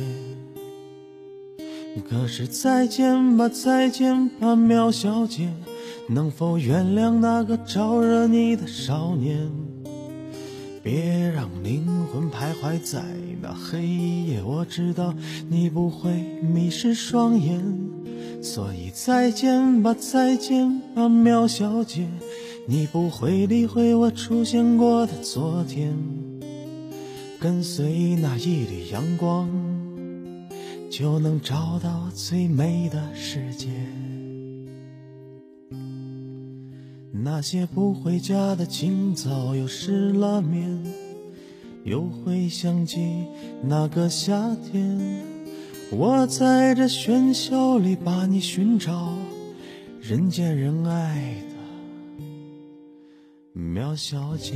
[2.09, 5.49] 可是再见吧，再见吧，苗小姐，
[6.09, 9.51] 能否原谅那个招惹你的少年？
[10.83, 13.05] 别让灵魂徘徊在
[13.43, 15.15] 那黑夜，我知道
[15.51, 17.63] 你不会迷失双眼，
[18.43, 22.09] 所以再见吧，再见吧，苗小姐，
[22.67, 25.95] 你不会理会我出现过的昨天，
[27.39, 29.47] 跟随那一缕阳光，
[30.91, 33.69] 就能找到最美的世界。
[37.13, 40.83] 那些不回家的清早，又失了眠，
[41.87, 43.25] 又会想起
[43.63, 45.25] 那个夏天。
[45.93, 49.17] 我在这喧嚣里把你寻找，
[50.03, 51.37] 人见人爱
[52.19, 52.25] 的
[53.53, 54.53] 苗小姐。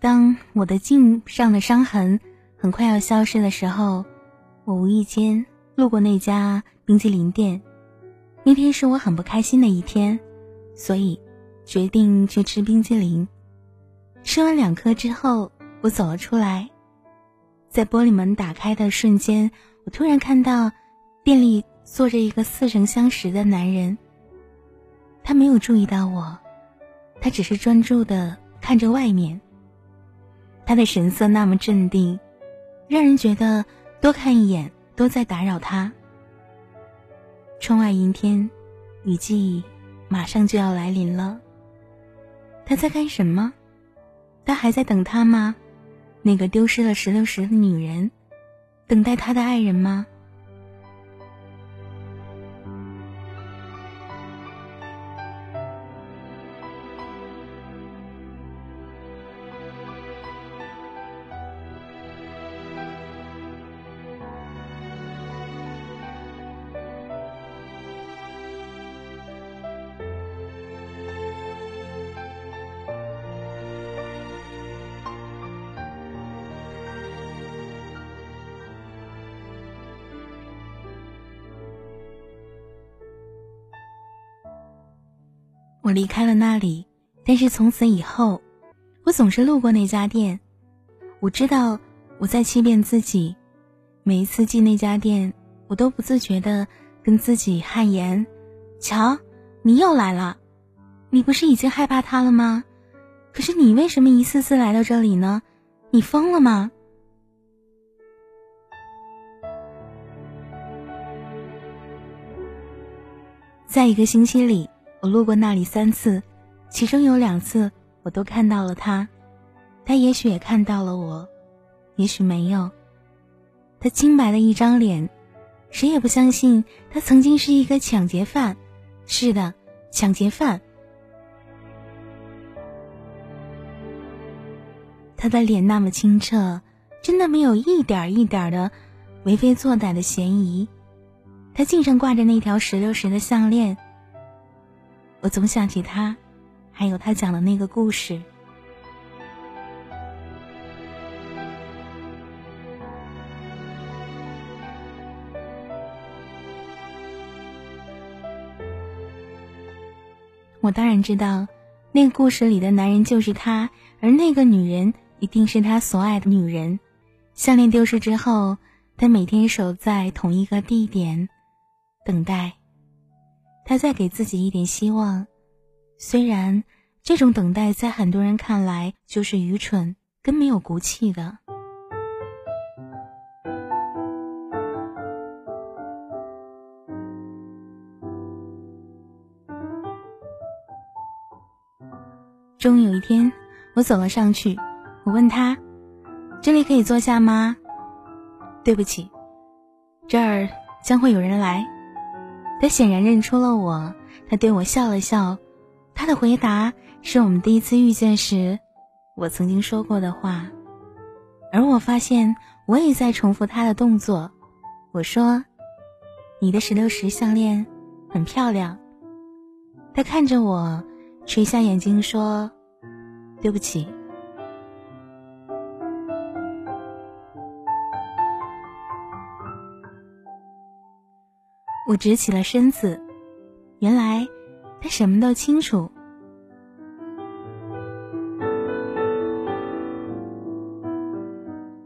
[0.00, 2.18] 当我的颈上的伤痕
[2.56, 4.04] 很快要消失的时候，
[4.72, 5.44] 我无意间
[5.74, 7.60] 路过那家冰淇淋店。
[8.42, 10.18] 那天是我很不开心的一天，
[10.74, 11.20] 所以
[11.66, 13.28] 决定去吃冰淇淋。
[14.22, 15.52] 吃完两颗之后，
[15.82, 16.70] 我走了出来，
[17.68, 19.50] 在玻璃门打开的瞬间，
[19.84, 20.72] 我突然看到
[21.22, 23.98] 店里坐着一个似曾相识的男人。
[25.22, 26.38] 他没有注意到我，
[27.20, 29.38] 他只是专注的看着外面。
[30.64, 32.18] 他的神色那么镇定，
[32.88, 33.66] 让人觉得
[34.02, 35.92] 多看一眼都在打扰他。
[37.60, 38.50] 窗外阴天，
[39.04, 39.62] 雨季
[40.08, 41.40] 马上就要来临了。
[42.66, 43.52] 他在干什么？
[44.44, 45.54] 他还在等他吗？
[46.20, 48.10] 那个丢失了石榴石的女人，
[48.88, 50.04] 等待他的爱人吗？
[85.92, 86.86] 离开了那里，
[87.24, 88.42] 但是从此以后，
[89.04, 90.40] 我总是路过那家店。
[91.20, 91.78] 我知道
[92.18, 93.36] 我在欺骗自己，
[94.02, 95.32] 每一次进那家店，
[95.68, 96.66] 我都不自觉的
[97.02, 98.26] 跟自己汗颜
[98.80, 99.16] ：“瞧，
[99.62, 100.36] 你又来了，
[101.10, 102.64] 你不是已经害怕他了吗？
[103.32, 105.42] 可是你为什么一次次来到这里呢？
[105.90, 106.70] 你疯了吗？”
[113.66, 114.68] 在一个星期里，
[115.02, 116.22] 我路过那里三次，
[116.70, 117.72] 其中有两次
[118.04, 119.08] 我都看到了他，
[119.84, 121.28] 他也许也看到了我，
[121.96, 122.70] 也许没有。
[123.80, 125.10] 他清白的一张脸，
[125.70, 128.56] 谁也不相信他曾经是一个抢劫犯。
[129.04, 129.54] 是的，
[129.90, 130.60] 抢劫犯。
[135.16, 136.60] 他的脸那么清澈，
[137.02, 138.70] 真的没有一点一点的
[139.24, 140.68] 为非作歹的嫌疑。
[141.54, 143.76] 他颈上挂着那条石榴石的项链，
[145.22, 146.16] 我总想起他，
[146.72, 148.20] 还有他讲的那个故事。
[160.60, 161.46] 我当然知道，
[161.92, 163.70] 那个故事里的男人就是他，
[164.00, 166.80] 而那个女人一定是他所爱的女人。
[167.34, 168.56] 项链丢失之后，
[168.96, 171.28] 他每天守在同一个地点。
[172.04, 172.54] 等待，
[173.64, 175.26] 他在给自己一点希望。
[175.98, 176.64] 虽然
[177.02, 181.38] 这种等待在很多人看来就是愚蠢跟没有骨气的。
[192.58, 193.32] 终于有一天，
[193.74, 194.56] 我走了上去，
[195.04, 195.56] 我问他
[196.40, 197.56] ：“这里可以坐下吗
[198.62, 199.10] ？”“对不起，
[200.06, 200.48] 这儿
[200.84, 201.66] 将会有人来。”
[202.62, 203.92] 他显然认出了我，
[204.30, 205.36] 他对我笑了笑，
[205.96, 208.60] 他的回答是我们第一次遇见时
[209.16, 210.46] 我曾经说过的话，
[211.52, 212.36] 而我发现
[212.68, 214.30] 我也在重复他的动作。
[214.92, 215.44] 我说
[216.40, 217.66] ：“你的石榴石项链
[218.08, 218.78] 很漂亮。”
[219.92, 220.84] 他看着我，
[221.26, 222.48] 垂下眼睛说
[223.42, 223.92] ：“对不起。”
[231.92, 232.98] 我直起了身子，
[233.80, 234.26] 原来
[234.80, 235.90] 他什么都清楚，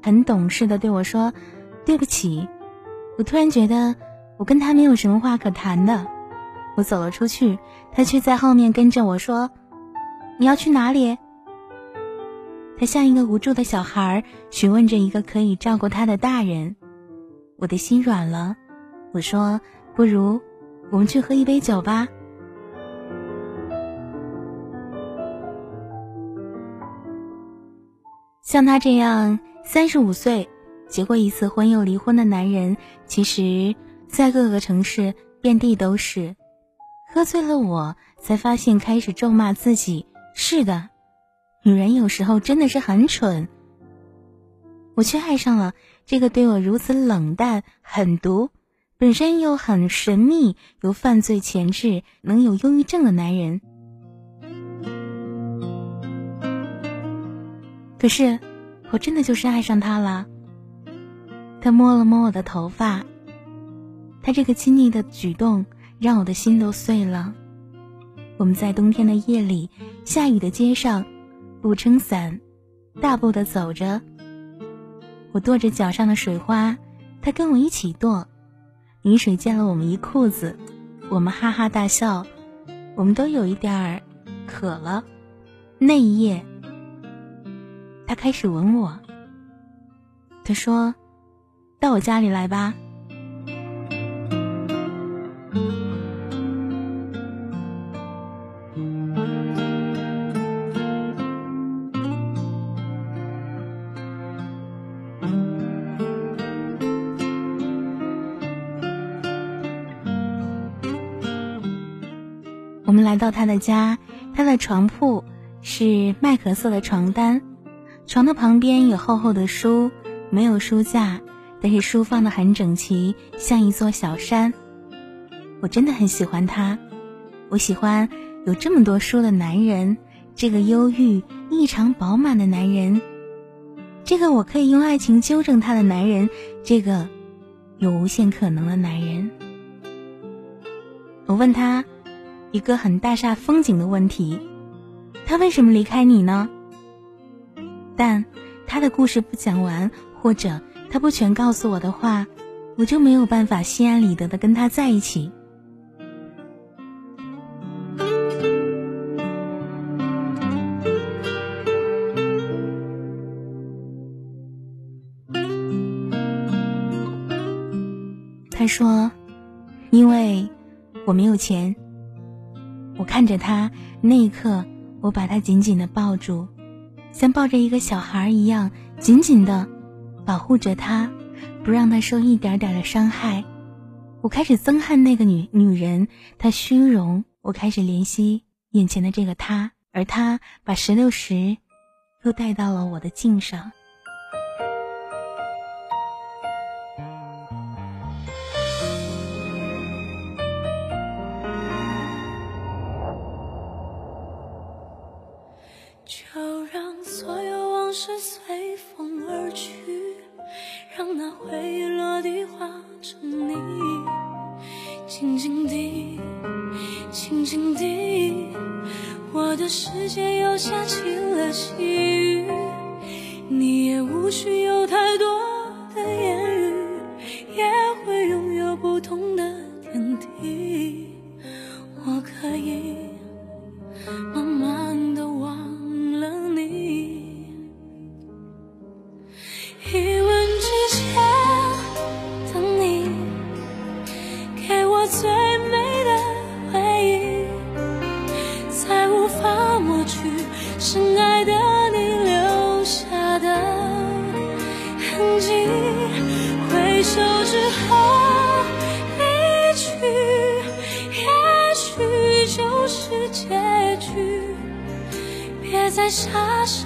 [0.01, 1.33] 很懂事的对我说
[1.85, 2.49] ：“对不起。”
[3.19, 3.97] 我突然觉得
[4.37, 6.07] 我跟他没有什么话可谈的。
[6.77, 7.59] 我走了出去，
[7.91, 9.51] 他却在后面跟着我说
[10.39, 11.19] ：“你要去哪里？”
[12.79, 16.77] 他像一个无助的小孩，询问着一个可以照顾他的大人。
[17.57, 18.57] 我的心软了，
[19.11, 19.61] 我说。
[19.97, 20.39] 不如，
[20.91, 22.07] 我们去喝一杯酒吧。
[28.43, 30.51] 像他这样三十五岁
[30.87, 32.77] 结过一次婚又离婚的男人，
[33.07, 33.75] 其实，
[34.07, 36.37] 在各个城市遍地都是。
[37.15, 40.05] 喝醉了，我才发现开始咒骂自己。
[40.35, 40.91] 是的，
[41.63, 43.49] 女人有时候真的是很蠢。
[44.95, 45.73] 我却爱上了
[46.05, 48.51] 这个对我如此冷淡、狠毒。
[48.99, 53.61] 本身又很神秘，有犯罪前置，能有忧郁症的男人。
[57.99, 58.39] 可是，
[58.91, 60.25] 我真的就是爱上他了。
[61.61, 63.05] 他摸了摸我的头发，
[64.23, 65.67] 他这个亲昵的举动
[65.99, 67.35] 让我的心都碎了。
[68.39, 69.69] 我们在冬天的夜里，
[70.07, 71.05] 下雨的街上，
[71.61, 72.41] 不撑伞，
[72.99, 74.01] 大步的走着。
[75.33, 76.79] 我跺着脚上的水花，
[77.21, 78.27] 他跟我一起跺。
[79.07, 80.59] 雨水溅了我们一裤子，
[81.09, 82.27] 我们哈哈大笑，
[82.97, 84.03] 我们都有一点儿
[84.49, 85.05] 渴了。
[85.79, 86.45] 那一夜，
[88.05, 88.99] 他开始吻我。
[90.43, 90.93] 他说
[91.79, 92.75] ：“到我家里来吧。”
[113.19, 113.99] 到他的家，
[114.35, 115.25] 他的床铺
[115.63, 117.43] 是麦壳色的床单，
[118.07, 119.91] 床的旁边有厚厚的书，
[120.31, 121.21] 没有书架，
[121.61, 124.55] 但是书放的很整齐，像一座小山。
[125.61, 126.79] 我真的很喜欢他，
[127.49, 128.09] 我喜欢
[128.45, 129.97] 有这么多书的男人，
[130.35, 133.01] 这个忧郁异常饱满的男人，
[134.05, 136.31] 这个我可以用爱情纠正他的男人，
[136.63, 137.09] 这个
[137.79, 139.31] 有无限可能的男人。
[141.27, 141.85] 我问他。
[142.57, 144.41] 一个很大煞风景的问题：
[145.27, 146.49] 他为什么离开你呢？
[147.97, 148.25] 但
[148.67, 149.91] 他的故事不讲完，
[150.23, 152.27] 或者他不全告诉我的话，
[152.79, 155.31] 我就没有办法心安理得的跟他在一起。
[168.51, 169.11] 他说
[169.93, 170.49] ：“因为
[171.05, 171.77] 我没有钱。”
[172.99, 173.71] 我看着他，
[174.01, 174.65] 那一刻，
[175.01, 176.49] 我把他紧紧的抱住，
[177.13, 179.69] 像抱着一个小孩一样，紧紧的
[180.25, 181.11] 保护着他，
[181.65, 183.45] 不让他受一点点的伤害。
[184.23, 187.25] 我开始憎恨那个女女人，她虚荣。
[187.43, 191.59] 我开始怜惜眼前的这个他，而他把石榴石
[192.25, 193.71] 又带到了我的颈上。
[213.37, 213.55] 你，
[215.07, 216.21] 静静地，
[217.11, 218.49] 静静地，
[219.33, 222.51] 我的世界又下起了细雨，
[223.49, 225.27] 你也无需有太多
[225.95, 226.75] 的言语，
[227.57, 227.65] 也
[228.05, 229.56] 会拥有不同的
[266.09, 266.86] 傻傻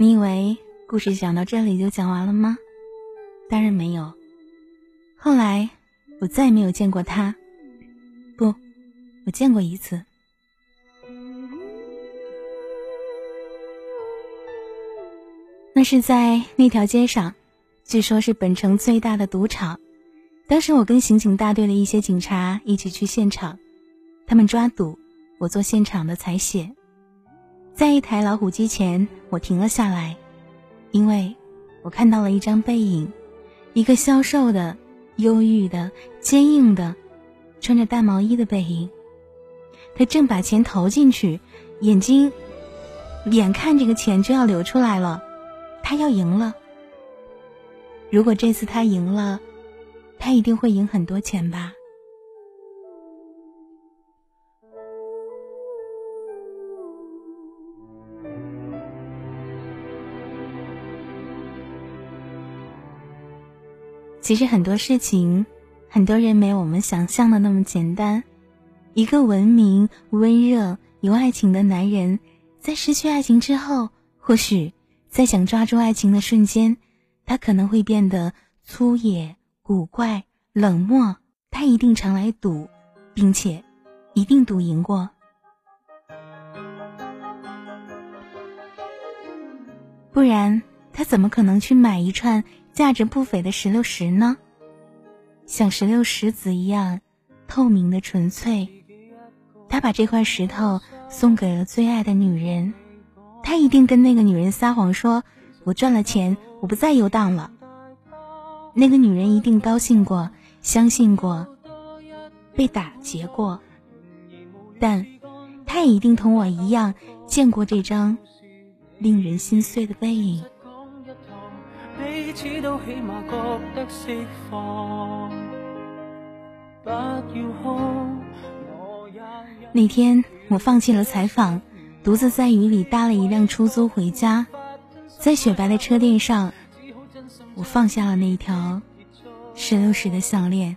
[0.00, 2.56] 你以为故事讲到这里就讲完了吗？
[3.50, 4.10] 当然没有。
[5.14, 5.68] 后来
[6.22, 7.34] 我再也没有见过他，
[8.34, 8.46] 不，
[9.26, 10.02] 我见过一次。
[15.74, 17.34] 那是在那条街上，
[17.84, 19.78] 据说是本城最大的赌场。
[20.48, 23.58] 当时我跟刑警大队的一些警察一起去现场，
[24.26, 24.98] 他们抓赌，
[25.36, 26.74] 我做现场的采血。
[27.80, 30.18] 在一台老虎机前，我停了下来，
[30.90, 31.34] 因为
[31.80, 33.10] 我看到了一张背影，
[33.72, 34.76] 一个消瘦的、
[35.16, 36.94] 忧郁的、坚硬的，
[37.58, 38.90] 穿着大毛衣的背影。
[39.94, 41.40] 他正把钱投进去，
[41.80, 42.30] 眼睛
[43.24, 45.22] 眼看这个钱就要流出来了，
[45.82, 46.54] 他要赢了。
[48.10, 49.40] 如果这次他赢了，
[50.18, 51.72] 他一定会赢很多钱吧。
[64.30, 65.44] 其实很多事情，
[65.88, 68.22] 很多人没有我们想象的那么简单。
[68.94, 72.20] 一个文明、温热、有爱情的男人，
[72.60, 73.88] 在失去爱情之后，
[74.20, 74.72] 或许
[75.08, 76.76] 在想抓住爱情的瞬间，
[77.26, 80.22] 他可能会变得粗野、古怪、
[80.52, 81.16] 冷漠。
[81.50, 82.68] 他一定常来赌，
[83.12, 83.64] 并且
[84.14, 85.10] 一定赌赢过。
[90.12, 90.62] 不然，
[90.92, 92.44] 他怎么可能去买一串？
[92.80, 94.38] 价值不菲的石榴石呢，
[95.44, 97.02] 像石榴石子一样
[97.46, 98.66] 透明的纯粹。
[99.68, 102.72] 他把这块石头送给了最爱的女人，
[103.42, 105.22] 他一定跟那个女人撒谎说
[105.62, 107.52] ：“我赚了钱，我不再游荡了。”
[108.72, 110.30] 那个女人一定高兴过，
[110.62, 111.46] 相信过，
[112.54, 113.60] 被打劫过，
[114.78, 115.06] 但
[115.66, 116.94] 她也一定同我一样
[117.26, 118.16] 见过这张
[118.98, 120.42] 令人心碎的背影。
[122.00, 125.30] 彼此都起码觉得释放
[129.72, 131.60] 那天我放弃了采访，
[132.02, 134.46] 独自在雨里搭了一辆出租回家，
[135.18, 136.52] 在雪白的车垫上，
[137.54, 138.80] 我放下了那一条
[139.54, 140.76] 石榴石的项链。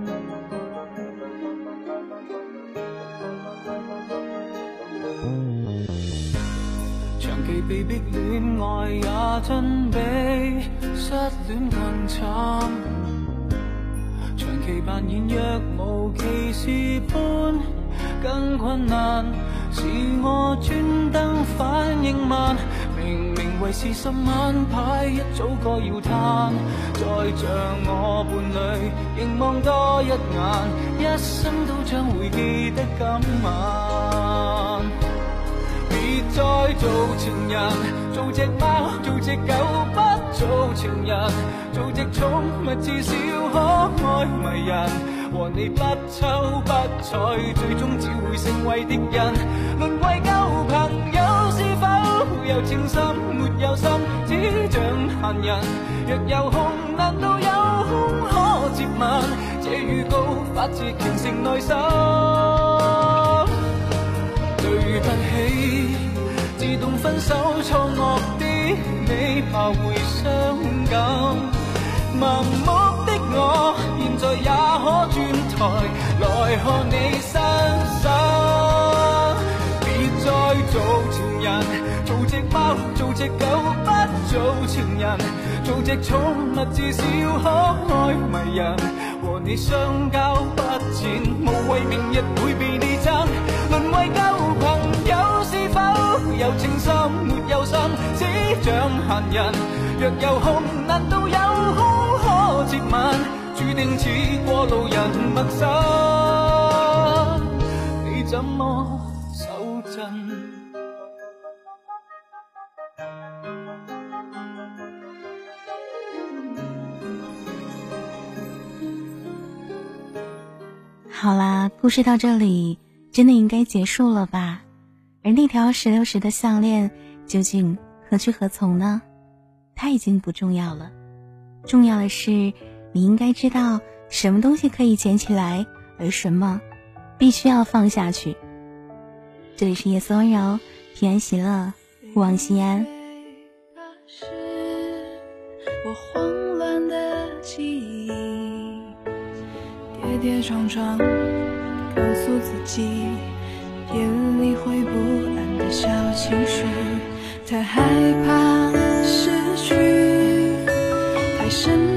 [7.67, 9.97] 被逼恋爱也真比
[10.95, 11.13] 失
[11.47, 12.19] 恋更惨，
[14.37, 15.39] 长期扮演若
[15.77, 17.53] 无其事般
[18.21, 19.25] 更困难，
[19.71, 19.83] 是
[20.21, 22.55] 我专登反应慢，
[22.97, 26.53] 明明为是十晚牌一早该要摊，
[26.93, 27.01] 再
[27.35, 27.49] 像
[27.85, 30.15] 我伴侣凝望多一眼，
[30.99, 33.80] 一生都将会记得今晚。
[36.33, 36.41] 再
[36.79, 37.69] 做情人，
[38.13, 39.53] 做只猫，做只狗，
[39.93, 39.99] 不
[40.33, 41.29] 做情人，
[41.73, 43.13] 做只宠物，至少
[43.51, 43.59] 可
[44.07, 44.89] 爱迷人。
[45.33, 45.79] 和你不
[46.11, 46.71] 瞅不
[47.01, 49.33] 睬，最终只会成为敌人。
[49.79, 50.31] 沦为旧
[50.67, 50.73] 朋
[51.13, 51.19] 友，
[51.51, 51.87] 是否
[52.45, 53.01] 有情深
[53.33, 53.89] 没有心，
[54.27, 54.31] 只
[54.69, 54.81] 像
[55.21, 55.59] 闲人。
[56.07, 56.57] 若有空，
[56.97, 57.49] 难道有
[57.87, 57.91] 空
[58.29, 59.01] 可接吻？
[59.61, 60.17] 这预告
[60.53, 61.75] 发自虔诚内心。
[64.57, 65.80] 对不起。
[66.81, 68.45] 动分手错愕的
[69.05, 70.21] 你，怕会伤
[70.89, 70.97] 感。
[72.19, 72.67] 盲目
[73.05, 74.49] 的我，现在也
[74.81, 75.15] 可转
[75.51, 75.57] 台
[76.19, 76.25] 来
[76.57, 77.31] 看你身
[78.01, 78.05] 手。
[79.85, 79.87] 别
[80.19, 80.25] 再
[80.71, 80.75] 做
[81.11, 81.47] 情人，
[82.05, 82.57] 做只猫，
[82.95, 83.45] 做只狗，
[83.85, 83.87] 不
[84.27, 84.33] 做
[84.67, 85.05] 情人，
[85.63, 86.19] 做只宠
[86.51, 87.03] 物，至少
[87.43, 87.47] 可
[87.93, 88.75] 爱迷人。
[89.21, 90.61] 和你相交不
[90.93, 93.27] 浅，无谓明日会被你憎，
[93.69, 94.21] 沦为旧。
[96.37, 97.77] 有情深没有心，
[98.17, 98.25] 只
[98.63, 99.53] 像闲人。
[99.99, 101.37] 若有空，难道有
[101.75, 101.79] 空
[102.19, 102.91] 可接吻？
[103.55, 104.09] 注定似
[104.45, 104.97] 过路人，
[105.35, 105.67] 陌生，
[108.05, 108.99] 你怎么
[109.33, 109.45] 手
[109.91, 110.01] 震？
[121.11, 122.79] 好啦，故事到这里，
[123.11, 124.60] 真的应该结束了吧？
[125.23, 126.91] 而那条石榴石的项链
[127.25, 127.77] 究竟
[128.09, 129.01] 何去何从呢？
[129.75, 130.91] 它已经不重要了，
[131.65, 132.31] 重要的是
[132.91, 135.65] 你应该知道什么东西可以捡起来，
[135.97, 136.61] 而什么
[137.17, 138.35] 必须要放下去。
[139.55, 140.59] 这里是夜色温柔，
[140.95, 141.73] 平安喜乐，
[142.15, 142.85] 勿忘心安。
[145.85, 148.81] 我慌乱的记忆，
[150.01, 153.30] 跌跌撞撞，告诉自己。
[153.93, 154.91] 眼里会不
[155.35, 156.63] 安的小情绪，
[157.45, 157.81] 太害
[158.25, 158.71] 怕
[159.03, 159.75] 失去，
[161.37, 161.90] 太深。